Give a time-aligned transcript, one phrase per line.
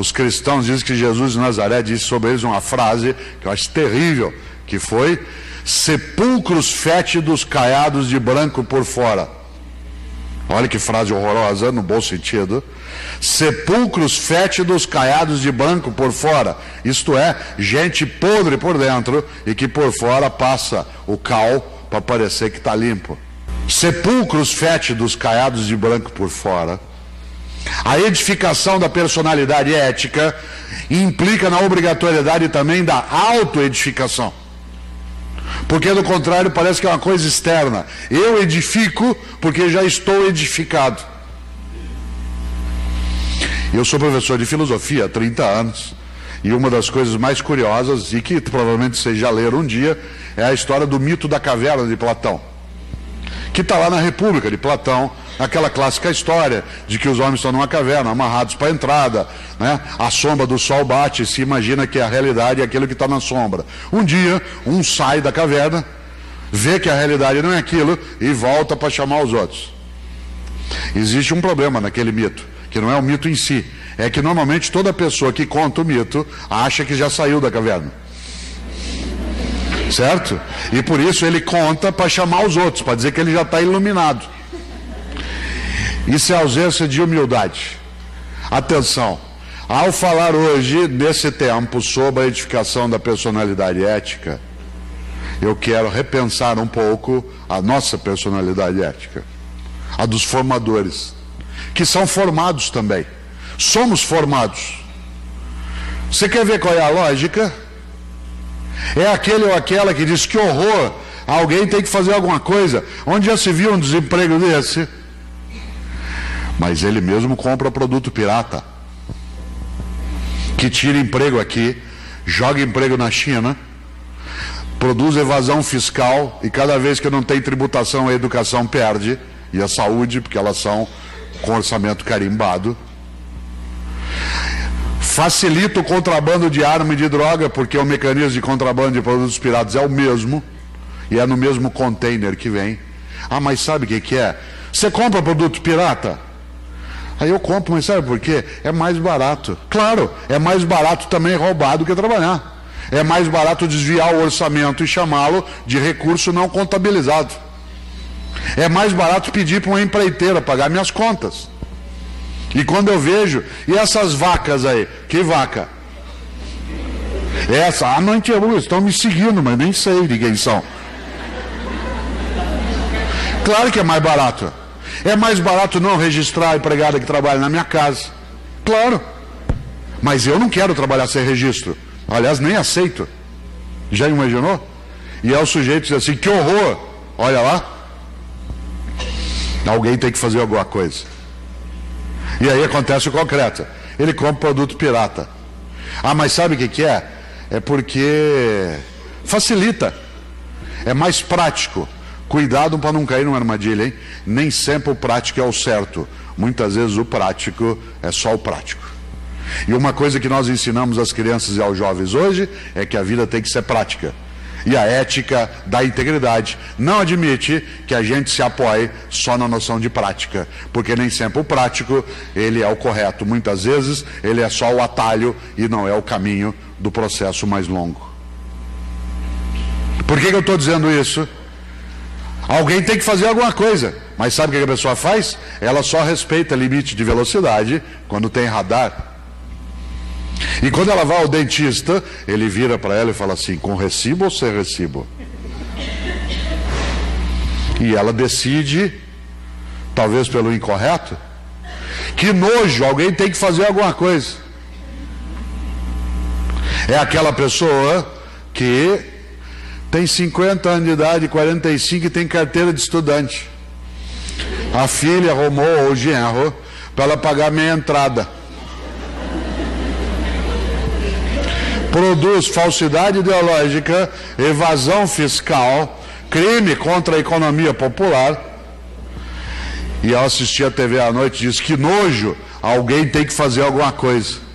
[0.00, 3.68] Os cristãos dizem que Jesus de Nazaré disse sobre eles uma frase que eu acho
[3.68, 4.32] terrível,
[4.66, 5.22] que foi
[5.62, 9.28] sepulcros fétidos caiados de branco por fora.
[10.48, 12.64] Olha que frase horrorosa, no bom sentido.
[13.20, 16.56] Sepulcros fétidos caiados de branco por fora.
[16.82, 21.60] Isto é, gente podre por dentro e que por fora passa o cal
[21.90, 23.18] para parecer que está limpo.
[23.68, 26.80] Sepulcros fétidos caiados de branco por fora.
[27.84, 30.34] A edificação da personalidade ética
[30.90, 34.32] implica na obrigatoriedade também da autoedificação.
[35.66, 37.86] Porque do contrário parece que é uma coisa externa.
[38.10, 41.02] Eu edifico porque já estou edificado.
[43.72, 45.94] Eu sou professor de filosofia há 30 anos.
[46.42, 49.98] E uma das coisas mais curiosas, e que provavelmente vocês já leram um dia,
[50.36, 52.40] é a história do mito da caverna de Platão.
[53.52, 57.52] Que está lá na República de Platão, aquela clássica história de que os homens estão
[57.52, 59.80] numa caverna, amarrados para a entrada, né?
[59.98, 63.20] a sombra do sol bate, se imagina que a realidade é aquilo que está na
[63.20, 63.64] sombra.
[63.92, 65.84] Um dia, um sai da caverna,
[66.52, 69.72] vê que a realidade não é aquilo e volta para chamar os outros.
[70.94, 73.64] Existe um problema naquele mito, que não é o mito em si,
[73.98, 77.99] é que normalmente toda pessoa que conta o mito acha que já saiu da caverna.
[79.90, 80.40] Certo?
[80.72, 83.60] E por isso ele conta para chamar os outros, para dizer que ele já está
[83.60, 84.24] iluminado.
[86.06, 87.78] Isso é ausência de humildade.
[88.50, 89.18] Atenção,
[89.68, 94.40] ao falar hoje, nesse tempo, sobre a edificação da personalidade ética,
[95.40, 99.22] eu quero repensar um pouco a nossa personalidade ética,
[99.96, 101.14] a dos formadores,
[101.74, 103.06] que são formados também.
[103.56, 104.82] Somos formados.
[106.10, 107.52] Você quer ver qual é a lógica?
[108.96, 110.92] É aquele ou aquela que diz que horror,
[111.26, 112.84] alguém tem que fazer alguma coisa.
[113.06, 114.88] Onde já se viu um desemprego desse?
[116.60, 118.62] mas ele mesmo compra produto pirata.
[120.58, 121.82] Que tira emprego aqui,
[122.26, 123.56] joga emprego na China,
[124.78, 129.18] produz evasão fiscal e cada vez que não tem tributação a educação perde,
[129.54, 130.86] e a saúde, porque elas são
[131.40, 132.76] com orçamento carimbado.
[135.10, 139.36] Facilita o contrabando de arma e de droga, porque o mecanismo de contrabando de produtos
[139.40, 140.40] piratas é o mesmo,
[141.10, 142.78] e é no mesmo container que vem.
[143.28, 144.38] Ah, mas sabe o que, que é?
[144.72, 146.16] Você compra produto pirata?
[147.18, 148.44] Aí eu compro, mas sabe por quê?
[148.62, 149.58] É mais barato.
[149.68, 152.64] Claro, é mais barato também roubar do que trabalhar.
[152.92, 157.34] É mais barato desviar o orçamento e chamá-lo de recurso não contabilizado.
[158.56, 161.48] É mais barato pedir para uma empreiteira pagar minhas contas.
[162.54, 164.88] E quando eu vejo, e essas vacas aí?
[165.08, 165.68] Que vaca?
[167.48, 170.62] Essa, ah, não entendo, estão me seguindo, mas nem sei de quem são.
[173.44, 174.52] Claro que é mais barato.
[175.04, 178.06] É mais barato não registrar a empregada que trabalha na minha casa.
[178.64, 179.00] Claro.
[180.02, 181.76] Mas eu não quero trabalhar sem registro.
[182.08, 183.08] Aliás, nem aceito.
[183.90, 184.66] Já imaginou?
[185.22, 186.78] E é o sujeito diz assim: que horror!
[187.16, 187.76] Olha lá.
[189.66, 191.04] Alguém tem que fazer alguma coisa.
[192.40, 193.66] E aí acontece o concreto.
[193.98, 195.28] Ele compra produto pirata.
[196.02, 197.06] Ah, mas sabe o que, que é?
[197.50, 198.76] É porque
[199.24, 199.94] facilita.
[200.86, 201.88] É mais prático.
[202.28, 203.92] Cuidado para não cair numa armadilha, hein?
[204.24, 206.08] Nem sempre o prático é o certo.
[206.38, 208.88] Muitas vezes o prático é só o prático.
[209.66, 213.02] E uma coisa que nós ensinamos às crianças e aos jovens hoje é que a
[213.02, 214.14] vida tem que ser prática.
[214.66, 219.80] E a ética da integridade não admite que a gente se apoie só na noção
[219.80, 222.04] de prática, porque nem sempre o prático
[222.34, 223.24] ele é o correto.
[223.24, 227.68] Muitas vezes ele é só o atalho e não é o caminho do processo mais
[227.68, 228.10] longo.
[230.06, 231.28] Por que, que eu estou dizendo isso?
[232.48, 233.94] Alguém tem que fazer alguma coisa.
[234.18, 235.38] Mas sabe o que a pessoa faz?
[235.60, 239.09] Ela só respeita limite de velocidade quando tem radar.
[240.62, 244.24] E quando ela vai ao dentista, ele vira para ela e fala assim: com recibo
[244.24, 245.06] ou sem recibo?
[247.80, 248.92] E ela decide,
[249.94, 251.16] talvez pelo incorreto,
[252.14, 254.36] que nojo, alguém tem que fazer alguma coisa.
[256.86, 258.06] É aquela pessoa
[258.52, 259.00] que
[259.90, 263.48] tem 50 anos de idade, 45 e tem carteira de estudante.
[264.74, 266.54] A filha arrumou, ou o genro,
[266.94, 268.28] para ela pagar meia entrada.
[271.90, 276.00] Produz falsidade ideológica, evasão fiscal,
[276.30, 278.40] crime contra a economia popular.
[280.02, 283.92] E ao assistir a TV à noite diz que nojo, alguém tem que fazer alguma
[283.92, 284.49] coisa.